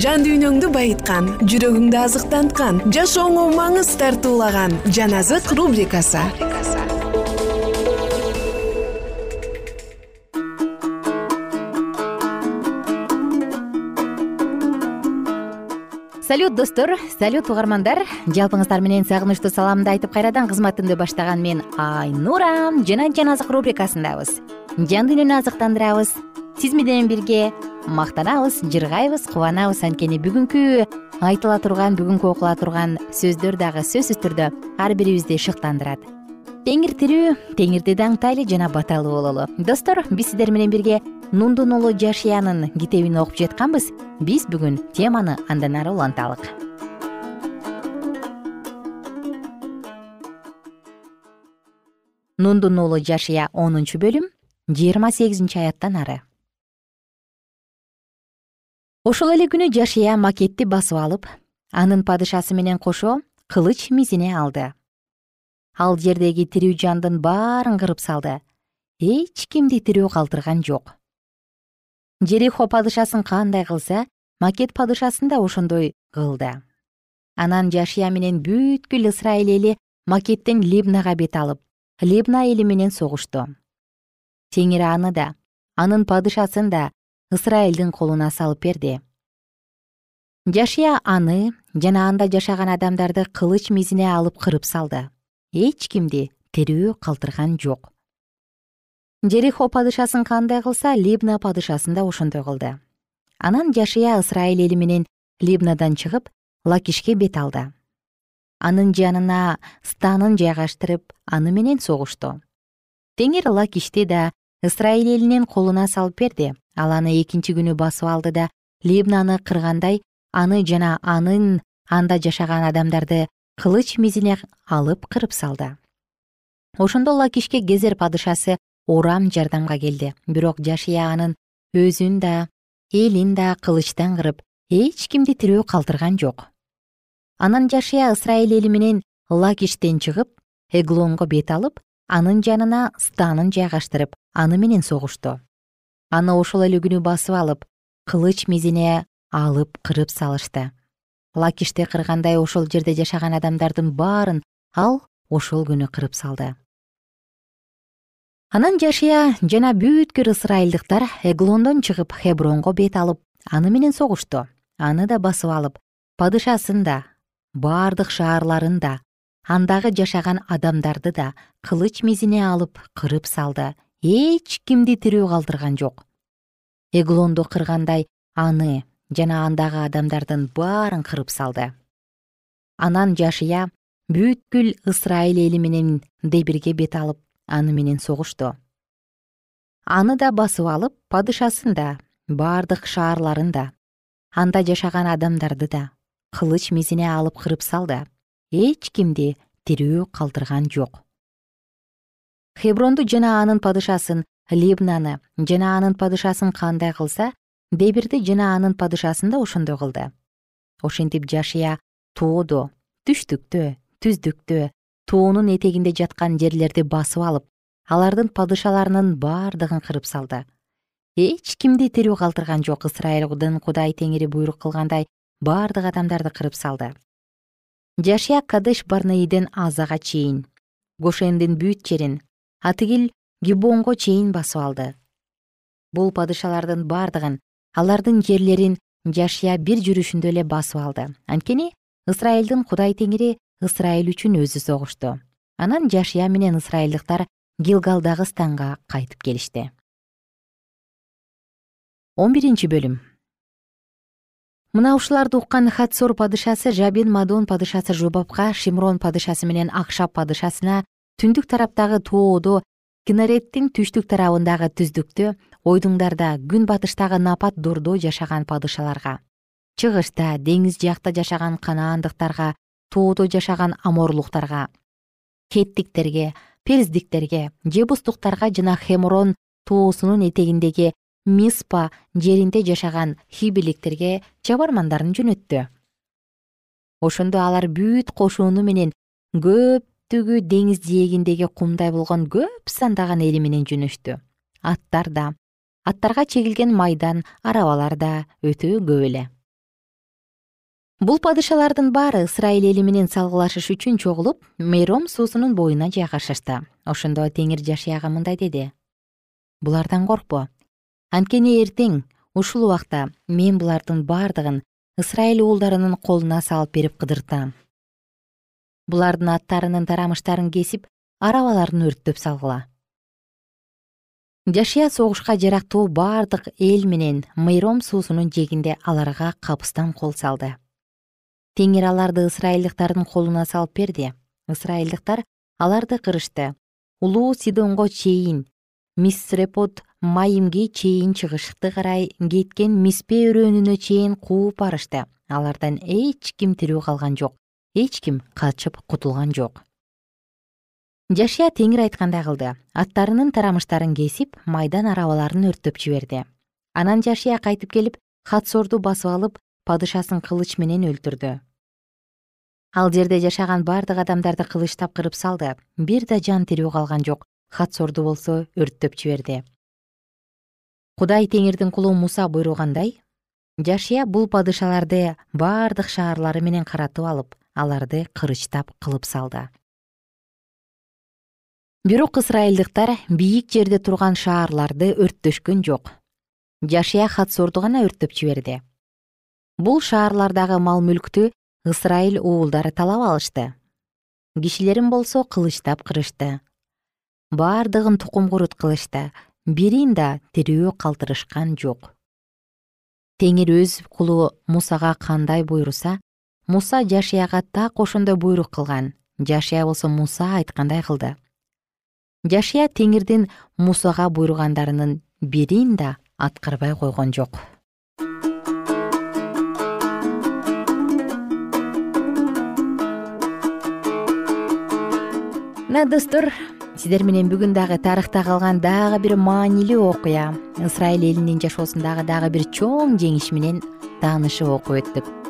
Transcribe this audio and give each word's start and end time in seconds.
жан 0.00 0.24
дүйнөңдү 0.26 0.68
байыткан 0.74 1.26
жүрөгүңдү 1.46 1.98
азыктанткан 2.00 2.80
жашооңо 2.94 3.44
маңыз 3.54 3.92
тартуулаган 4.00 4.74
жан 4.90 5.14
азык 5.14 5.52
рубрикасы. 5.54 6.22
Салют 16.24 16.56
достор 16.56 16.96
салют 17.20 17.50
угармандар. 17.50 18.02
Жалпыңыздар 18.26 18.80
менен 18.82 19.06
сагынычтуу 19.06 19.52
саламымды 19.52 19.92
айтып 19.92 20.14
кайрадан 20.16 20.48
кызматымды 20.50 20.96
баштаган 20.98 21.42
мен 21.44 21.62
айнура 21.78 22.72
жана 22.82 23.10
жан 23.14 23.30
азык 23.36 23.52
рубрикасындабыз. 23.52 24.40
Жан 24.78 25.06
дүйнөнү 25.06 25.38
азыктандырабыз. 25.38 26.16
Сиз 26.58 26.74
менен 26.74 27.06
бирге 27.06 27.52
мактанабыз 27.86 28.62
жыргайбыз 28.72 29.26
кубанабыз 29.28 29.82
анткени 29.84 30.16
бүгүнкү 30.22 30.60
айтыла 31.20 31.58
турган 31.60 31.96
бүгүнкү 31.98 32.30
окула 32.30 32.54
турган 32.56 32.96
сөздөр 33.12 33.58
дагы 33.60 33.84
сөзсүз 33.84 34.20
түрдө 34.24 34.48
ар 34.80 34.94
бирибизди 34.96 35.36
шыктандырат. 35.38 36.00
Теңир 36.64 36.94
тирүү 36.96 37.34
теңирди 37.58 37.92
даңктайлы 37.98 38.46
жана 38.48 38.70
баталуу 38.72 39.12
бололу. 39.18 39.46
Достор 39.58 40.00
биз 40.10 40.32
сиздер 40.32 40.50
менен 40.50 40.70
бирге 40.72 41.00
нундун 41.32 41.72
уулу 41.76 41.92
жашиянын 41.92 42.70
китебин 42.78 43.18
окуп 43.20 43.36
жатканбыз. 43.36 43.90
Биз 44.20 44.48
бүгүн 44.48 44.80
теманы 44.96 45.36
андан 45.48 45.76
ары 45.76 45.92
уланталык. 45.92 46.40
Нундун 52.38 52.78
уулу 52.78 52.98
жашия 52.98 53.50
онунчу 53.52 54.00
бөлүм 54.00 54.30
жыйырма 54.68 55.12
сегизинчи 55.12 55.58
аяттан 55.58 56.00
ары 56.00 56.22
ошол 59.04 59.34
эле 59.34 59.44
күнү 59.52 59.68
жашия 59.68 60.16
макетти 60.16 60.64
басып 60.64 60.96
алып 60.96 61.26
анын 61.72 62.02
падышасы 62.08 62.54
менен 62.56 62.78
кошо 62.78 63.18
кылыч 63.52 63.90
мизине 63.90 64.32
алды. 64.32 64.72
Ал 65.76 65.98
жердеги 65.98 66.46
тирүү 66.48 66.78
жандын 66.80 67.20
баарын 67.20 67.76
кырып 67.78 68.00
салды. 68.00 68.38
Эч 69.00 69.44
кимди 69.52 69.82
тирүү 69.84 70.08
калтырган 70.14 70.62
жок. 70.64 70.94
Жерихо 72.22 72.66
падышасын 72.66 73.22
кандай 73.22 73.66
кылса 73.68 74.06
макет 74.40 74.72
падышасын 74.72 75.28
да 75.28 75.42
ошондой 75.44 75.92
кылды. 76.10 76.62
Анан 77.36 77.70
жашия 77.70 78.08
менен 78.10 78.40
бүткүл 78.40 79.10
ысрайыл 79.10 79.50
эли 79.50 79.76
макеттен 80.06 80.62
либнага 80.62 81.14
бет 81.14 81.36
алып 81.36 81.60
либна 82.00 82.46
эли 82.46 82.62
менен 82.62 82.90
согушту. 82.90 83.48
Теңир 84.54 84.80
аны 84.94 85.12
да 85.12 85.34
анын 85.76 86.06
падышасын 86.06 86.70
да 86.70 86.90
ысрайылдын 87.34 87.90
колуна 87.90 88.30
салып 88.30 88.60
берди. 88.62 89.00
Жашия 90.46 91.00
аны 91.04 91.52
жана 91.74 92.08
анда 92.08 92.28
жашаган 92.30 92.68
адамдарды 92.68 93.24
кылыч 93.24 93.70
мизине 93.70 94.06
алып 94.12 94.38
кырып 94.38 94.64
салды. 94.64 95.08
Эч 95.52 95.88
кимди 95.88 96.30
тирүү 96.52 96.94
калтырган 97.00 97.56
жок. 97.58 97.90
Жерихо 99.22 99.68
падышасын 99.68 100.24
кандай 100.24 100.62
кылса 100.62 100.94
либна 100.94 101.38
падышасын 101.38 101.94
да 101.94 102.04
ошондой 102.04 102.44
кылды. 102.44 102.78
Анан 103.38 103.72
жашия 103.72 104.18
ысрайыл 104.18 104.60
эли 104.66 104.74
менен 104.74 105.06
либнадан 105.40 105.96
чыгып 105.96 106.28
лакишке 106.64 107.14
бет 107.14 107.36
алды. 107.36 107.72
Анын 108.60 108.92
жанына 108.94 109.58
станын 109.82 110.36
жайгаштырып 110.36 111.12
аны 111.26 111.50
менен 111.52 111.80
согушту. 111.80 112.40
Теңир 113.16 113.48
лакишти 113.48 114.04
да 114.04 114.30
ысрайыл 114.62 115.16
элинин 115.16 115.46
колуна 115.46 115.88
салып 115.88 116.20
берди 116.20 116.52
ал 116.76 116.92
аны 116.92 117.20
экинчи 117.20 117.54
күнү 117.54 117.74
басып 117.74 118.08
алды 118.08 118.32
да 118.32 118.48
либнаны 118.82 119.38
кыргандай 119.38 120.02
аны 120.32 120.64
жана 120.66 120.98
анын 121.02 121.62
анда 121.88 122.18
жашаган 122.18 122.64
адамдарды 122.68 123.26
кылыч 123.60 123.98
мизине 123.98 124.38
алып 124.66 125.06
кырып 125.06 125.32
салды. 125.32 125.76
Ошондо 126.78 127.14
лакишке 127.14 127.60
гезер 127.60 127.94
падышасы 127.94 128.58
урам 128.86 129.30
жардамга 129.30 129.78
келди. 129.78 130.14
Бирок 130.26 130.58
жашия 130.58 131.06
анын 131.12 131.36
өзүн 131.74 132.18
да 132.20 132.48
элин 132.92 133.34
да 133.34 133.54
кылычтан 133.60 134.16
кырып 134.16 134.42
эч 134.70 135.08
кимди 135.08 135.34
тирүү 135.34 135.64
калтырган 135.64 136.18
жок. 136.18 136.50
Анан 137.38 137.68
жашия 137.70 138.12
ысрайыл 138.12 138.58
эли 138.58 138.68
менен 138.68 139.02
лакиштен 139.30 139.98
чыгып 139.98 140.28
эглонго 140.72 141.26
бет 141.26 141.50
алып 141.50 141.80
анын 142.08 142.42
жанына 142.42 142.90
станын 142.98 143.52
жайгаштырып 143.52 144.14
аны 144.34 144.58
менен 144.58 144.82
согушту 144.82 145.38
аны 146.10 146.32
ошол 146.32 146.66
эле 146.66 146.80
күнү 146.80 147.00
басып 147.00 147.34
алып 147.34 147.64
кылыч 148.06 148.46
мизине 148.48 149.06
алып 149.30 149.78
кырып 149.82 150.10
салышты. 150.10 150.70
Лакишти 151.34 151.84
кыргандай 151.84 152.38
ошол 152.38 152.66
жерде 152.70 152.94
жашаган 152.94 153.34
адамдардын 153.34 153.92
баарын 153.92 154.42
ал 154.74 155.02
ошол 155.28 155.64
күнү 155.66 155.88
кырып 155.88 156.14
салды. 156.14 156.54
Анан 158.50 158.78
жашия 158.78 159.34
жана 159.42 159.72
бүткүл 159.74 160.30
ысрайылдыктар 160.30 161.08
эглондон 161.24 161.80
чыгып 161.82 162.12
хебронго 162.14 162.72
бет 162.72 162.96
алып 162.96 163.20
аны 163.50 163.70
менен 163.70 163.92
согушту. 163.92 164.46
Аны 164.78 165.06
да 165.06 165.18
басып 165.18 165.50
алып 165.50 165.78
падышасын 166.16 166.84
да 166.84 167.02
бардык 167.54 168.10
шаарларын 168.10 168.78
да 168.78 169.00
андагы 169.46 169.90
жашаган 169.90 170.40
адамдарды 170.48 171.12
да 171.12 171.34
кылыч 171.62 172.02
мизине 172.02 172.46
алып 172.46 172.78
кырып 172.94 173.26
салды 173.26 173.74
эч 174.04 174.60
кимди 174.68 174.98
тирүү 175.00 175.30
калтырган 175.30 175.78
жок. 175.80 176.02
Эглонду 176.92 177.44
кыргандай 177.48 178.04
аны 178.36 178.84
жана 179.08 179.46
андагы 179.46 179.80
адамдардын 179.86 180.50
баарын 180.54 181.02
кырып 181.02 181.30
салды. 181.32 181.72
Анан 182.76 183.14
жашия 183.16 183.70
бүткүл 184.12 184.74
ысрайыл 184.84 185.40
эли 185.46 185.56
менен 185.56 186.02
дебирге 186.22 186.74
бет 186.74 186.96
алып 187.00 187.18
аны 187.46 187.72
менен 187.72 187.98
согушту. 187.98 188.52
Аны 189.86 190.18
да 190.18 190.32
басып 190.32 190.68
алып 190.68 190.92
падышасын 191.08 191.72
да 191.72 191.96
бардык 192.28 192.84
шаарларын 192.84 193.52
да 193.52 193.72
анда 194.34 194.60
жашаган 194.62 195.06
адамдарды 195.06 195.68
да 195.68 195.90
кылыч 196.30 196.72
мизине 196.72 197.08
алып 197.08 197.40
кырып 197.40 197.62
салды. 197.62 198.04
Эч 198.52 198.92
кимди 198.92 199.38
тирүү 199.64 200.10
калтырган 200.12 200.68
жок 200.68 201.03
хебронду 202.58 203.02
жана 203.06 203.40
анын 203.42 203.60
падышасын 203.60 204.24
либнаны 204.50 205.18
жана 205.38 205.76
анын 205.76 205.94
падышасын 205.94 206.52
кандай 206.52 206.92
кылса 206.92 207.32
дебирди 207.72 208.22
жана 208.24 208.54
анын 208.56 208.74
падышасын 208.74 209.30
да 209.30 209.38
ошондой 209.42 209.78
кылды. 209.78 210.12
Ошентип 210.82 211.26
жашия 211.30 211.78
тоодо 212.14 212.70
түштүктө 213.06 213.76
түздүктө 214.00 214.70
тоонун 215.10 215.48
этегинде 215.56 215.92
жаткан 216.00 216.38
жерлерди 216.38 216.82
басып 216.82 217.22
алып 217.22 217.44
алардын 217.88 218.28
падышаларынын 218.28 219.16
бардыгын 219.20 219.80
кырып 219.84 220.06
салды. 220.06 220.44
Эч 221.16 221.56
кимди 221.56 221.90
тирүү 221.90 222.16
калтырган 222.18 222.64
жок 222.64 222.86
ысрайылдын 222.88 223.60
кудай 223.60 223.92
теңири 223.92 224.26
буйрук 224.26 224.58
кылгандай 224.62 225.06
бардык 225.40 225.90
адамдарды 225.90 226.30
кырып 226.30 226.54
салды. 226.54 226.94
Жашия 227.98 228.40
кадеш 228.42 228.84
барнеиден 228.86 229.48
азага 229.52 229.98
чейин 229.98 230.44
гошендин 230.98 231.58
бүт 231.58 231.86
жерин 231.86 232.20
атигил 232.64 233.10
гибонго 233.42 233.94
чейин 233.94 234.32
басып 234.32 234.62
алды. 234.62 234.86
Бул 235.92 236.10
падышалардын 236.16 236.86
бардыгын 236.88 237.38
алардын 237.76 238.22
жерлерин 238.24 238.78
жашия 239.04 239.58
бир 239.58 239.82
жүрүшүндө 239.84 240.32
эле 240.32 240.44
басып 240.48 240.80
алды. 240.80 241.06
Анткени 241.28 241.72
ысрайылдын 242.08 242.64
кудай 242.64 242.96
теңири 242.96 243.36
ысрайыл 243.62 244.08
үчүн 244.14 244.40
өзү 244.40 244.64
согушту. 244.64 245.18
Анан 245.58 245.90
жашия 245.92 246.28
менен 246.28 246.56
ысрайылдыктар 246.56 247.26
гилгалдагы 247.60 248.24
станга 248.24 248.78
кайтып 248.88 249.22
келишти. 249.22 249.70
Он 252.16 252.32
биринчи 252.32 252.66
бөлүм. 252.70 253.00
Мына 254.74 254.96
ушуларды 254.96 255.36
уккан 255.36 255.68
хатсор 255.70 256.14
падышасы 256.18 256.72
жабин 256.72 257.12
мадон 257.12 257.46
падышасы 257.46 257.94
жубабка 257.94 258.52
шимрон 258.54 258.98
падышасы 258.98 259.46
менен 259.46 259.70
акшап 259.70 260.12
падышасына 260.14 260.84
түндүк 261.20 261.46
тараптагы 261.50 262.00
тоодо 262.08 262.62
кинареттин 263.08 263.70
түштүк 263.76 264.08
тарабындагы 264.10 264.70
түздүктө 264.80 265.34
ойдуңдарда 265.64 266.30
күн 266.50 266.66
батыштагы 266.70 267.18
напат 267.18 267.54
дордо 267.56 267.96
жашаган 268.06 268.46
падышаларга 268.48 269.18
чыгышта 269.80 270.34
деңиз 270.48 270.80
жакта 270.80 271.12
жашаган 271.14 271.58
канаандыктарга 271.58 272.54
тоодо 272.94 273.28
жашаган 273.36 273.76
аморлуктарга 273.82 274.68
кеттиктерге 275.50 276.32
перздиктерге 276.64 277.50
жебустуктарга 277.64 278.50
жана 278.50 278.76
хемрон 278.76 279.34
тоосунун 279.64 280.28
этегиндеги 280.28 280.92
миспа 281.26 281.90
жеринде 282.14 282.62
жашаган 282.64 283.16
хибиликтерге 283.32 284.22
чабармандарын 284.42 285.14
жөнөттү. 285.16 285.66
Ошондо 287.00 287.40
алар 287.40 287.68
бүт 287.68 288.12
кошуну 288.12 288.62
менен 288.62 288.92
көптүгү 290.04 290.42
деңиз 290.44 290.82
жээгиндеги 290.84 291.46
кумдай 291.56 291.90
болгон 291.90 292.26
көп 292.28 292.68
сандаган 292.68 293.22
эли 293.24 293.38
менен 293.40 293.64
жөнөштү. 293.64 294.18
Аттар 294.60 295.08
да. 295.08 295.32
Аттарга 295.84 296.26
чегилген 296.26 296.74
майдан 296.74 297.22
арабалар 297.42 297.96
да 297.96 298.26
өтө 298.42 298.80
көп 298.84 299.00
эле. 299.06 299.30
Бул 301.00 301.18
падышалардын 301.18 301.90
баары 301.92 302.24
ысрайыл 302.24 302.68
эли 302.70 302.82
менен 302.82 303.08
салгылашыш 303.08 303.70
үчүн 303.70 303.96
чогулуп 303.96 304.44
мейром 304.58 305.08
суусунун 305.08 305.54
боюна 305.54 305.88
жайгашышты. 305.90 306.60
Ошондо 306.84 307.24
теңир 307.28 307.64
жашияга 307.64 308.08
мындай 308.08 308.36
деди. 308.36 308.72
Булардан 309.62 310.06
коркпо. 310.06 310.48
Анткени 311.10 311.62
эртең 311.62 312.02
ушул 312.34 312.68
убакта 312.68 313.08
мен 313.26 313.58
булардын 313.58 314.04
бардыгын 314.04 314.62
ысрайыл 315.00 315.46
уулдарынын 315.48 315.96
колуна 315.96 316.42
салып 316.42 316.72
берип 316.72 316.98
кыдыртам 316.98 317.54
булардын 318.90 319.30
аттарынын 319.34 319.86
тарамыштарын 319.88 320.50
кесип 320.52 320.86
арабаларын 321.20 321.86
өрттөп 321.88 322.18
салгыла. 322.20 322.64
Жашия 324.46 324.90
согушка 324.90 325.38
жарактуу 325.40 325.86
бардык 325.88 326.50
эл 326.58 326.84
менен 326.84 327.24
мыйром 327.34 327.80
суусунун 327.80 328.28
жээгинде 328.28 328.76
аларга 328.84 329.32
капыстан 329.40 329.94
кол 329.94 330.12
салды. 330.12 330.56
Теңир 331.56 331.86
аларды 331.88 332.26
ысрайылдыктардын 332.28 333.06
колуна 333.08 333.46
салып 333.46 333.72
берди. 333.72 334.12
Ысрайылдыктар 334.48 335.24
аларды 335.58 335.98
кырышты. 335.98 336.54
Улуу 337.00 337.32
сидонго 337.34 337.88
чейин 337.88 338.44
мисрепот 338.96 339.82
майимге 340.00 340.68
чейин 340.68 341.14
чыгышты 341.14 341.72
карай 341.72 342.10
кеткен 342.20 342.76
миспе 342.82 343.30
өрөөнүнө 343.30 343.78
чейин 343.78 344.16
кууп 344.16 344.58
барышты. 344.60 345.06
Алардан 345.28 345.80
эч 345.80 346.34
ким 346.36 346.52
тирүү 346.54 346.84
калган 346.84 347.16
жок 347.16 347.38
эч 347.74 348.00
ким 348.00 348.22
качып 348.34 348.78
кутулган 348.86 349.32
жок. 349.34 349.64
Жашия 351.10 351.50
теңир 351.50 351.82
айткандай 351.84 352.22
кылды. 352.22 352.54
Аттарынын 352.72 353.32
тарамыштарын 353.34 353.94
кесип 353.98 354.38
майдан 354.46 354.86
арабаларын 354.86 355.48
өрттөп 355.50 355.80
жиберди. 355.82 356.22
Анан 356.72 357.02
жашия 357.02 357.38
кайтып 357.38 357.72
келип 357.72 357.98
хатсорду 358.24 358.78
басып 358.78 359.10
алып 359.10 359.38
падышасын 359.66 360.22
кылыч 360.22 360.56
менен 360.58 360.86
өлтүрдү. 360.86 361.40
Ал 362.74 362.90
жерде 362.94 363.20
жашаган 363.20 363.64
бардык 363.64 363.98
адамдарды 363.98 364.44
кылычтап 364.44 364.94
кырып 364.94 365.14
салды. 365.14 365.56
Бир 365.76 366.06
да 366.06 366.18
жан 366.18 366.46
тирүү 366.46 366.70
калган 366.70 367.04
жок. 367.04 367.26
Хатсорду 367.50 368.02
болсо 368.02 368.46
өрттөп 368.56 368.96
жиберди. 368.96 369.42
Кудай 370.96 371.26
теңирдин 371.26 371.70
кулу 371.74 371.92
муса 371.92 372.28
буйругандай 372.28 373.00
жашия 373.58 374.06
бул 374.06 374.26
падышаларды 374.26 375.16
бардык 375.32 375.88
шаарлары 375.88 376.40
менен 376.40 376.64
каратып 376.64 377.04
алып 377.06 377.34
аларды 377.54 378.06
кырычтап 378.12 378.72
кылып 378.82 379.06
салды. 379.06 379.48
Бирок 381.84 382.16
ысрайылдыктар 382.16 382.96
бийик 383.08 383.50
жерде 383.52 383.78
турган 383.78 384.14
шаарларды 384.16 384.94
өрттөшкөн 384.94 385.60
жок. 385.64 385.90
Жашия 386.62 387.08
хатсорду 387.08 387.60
гана 387.60 387.84
өрттөп 387.84 388.14
жиберди. 388.16 388.62
Бул 389.58 389.82
шаарлардагы 389.84 390.58
мал 390.58 390.80
мүлктү 390.80 391.28
ысрайыл 391.68 392.22
уулдары 392.22 392.72
талап 392.72 393.04
алышты. 393.04 393.52
Кишилерин 394.34 394.88
болсо 394.90 395.24
кылычтап 395.24 395.84
кырышты. 395.84 396.40
Бардыгын 397.30 397.98
тукум 397.98 398.28
курут 398.28 398.54
кылышты. 398.54 399.12
Бирин 399.46 399.92
да 399.94 400.20
тирүү 400.32 400.72
калтырышкан 400.80 401.54
жок. 401.60 401.92
Теңир 403.20 403.52
өз 403.60 403.82
кулу 403.92 404.32
мусага 404.48 404.94
кандай 404.98 405.44
буйруса 405.44 406.00
муса 406.46 406.84
жашияга 406.84 407.42
так 407.42 407.72
ошондой 407.80 408.16
буйрук 408.16 408.50
кылган. 408.50 408.94
Жашия 409.18 409.64
болсо 409.64 409.88
муса 409.88 410.36
айткандай 410.36 410.82
кылды. 410.82 411.16
Жашия 412.24 412.68
теңирдин 412.68 413.28
мусага 413.56 414.08
буйругандарынын 414.10 415.00
бирин 415.20 415.76
да 415.76 415.96
аткарбай 416.18 416.74
койгон 416.74 417.12
жок. 417.12 417.38
Мына 425.68 425.88
достор 425.90 426.32
сиздер 426.76 427.02
менен 427.02 427.28
бүгүн 427.28 427.54
дагы 427.54 427.78
тарыхта 427.78 428.22
калган 428.22 428.60
дагы 428.60 429.00
бир 429.00 429.16
маанилүү 429.16 429.82
окуя. 429.88 430.34
Ысрайыл 430.58 431.10
элинин 431.10 431.40
жашоосундагы 431.40 432.04
дагы 432.06 432.30
бир 432.30 432.48
чоң 432.52 432.98
жеңиш 432.98 433.32
менен 433.32 433.62
таанышып 434.00 434.48
окуп 434.48 434.82
өттүк 434.82 435.23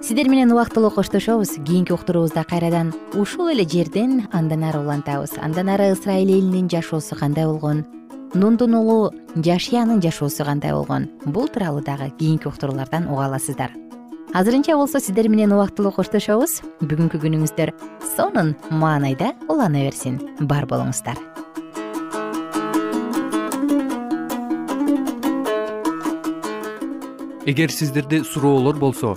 сиздер 0.00 0.28
менен 0.28 0.52
убактылуу 0.52 0.90
коштошобуз. 0.90 1.50
Кийинки 1.66 1.92
уктуруубузда 1.92 2.44
кайрадан 2.44 2.94
ушул 3.14 3.48
эле 3.48 3.64
жерден 3.68 4.28
андан 4.32 4.64
ары 4.64 4.80
улантабыз. 4.80 5.32
Андан 5.38 5.68
ары 5.68 5.92
ысрайыл 5.92 6.28
элинин 6.28 6.68
жашоосу 6.68 7.16
кандай 7.16 7.46
болгон? 7.46 7.84
Нундун 8.34 8.74
уулу 8.74 9.12
жашиянын 9.36 10.00
жашоосу 10.00 10.44
кандай 10.44 10.72
болгон? 10.72 11.08
Бул 11.24 11.48
тууралуу 11.48 11.82
дагы 11.82 12.10
кийинки 12.18 12.46
уктуруулардан 12.46 13.08
уга 13.08 13.26
аласыздар. 13.26 13.72
Азырынча 14.32 14.76
болсо 14.76 15.00
сиздер 15.00 15.28
менен 15.28 15.52
убактылуу 15.52 15.92
коштошобуз. 15.92 16.62
Бүгүнкү 16.80 17.18
күнүңүздөр 17.18 17.72
сонун 18.16 18.56
маанайда 18.70 19.34
улана 19.48 19.82
берсин. 19.84 20.20
Бар 20.40 20.66
болуңуздар. 20.66 21.18
Эгер 27.48 27.70
сиздерде 27.72 28.22
суроолор 28.24 28.76
болсо 28.76 29.16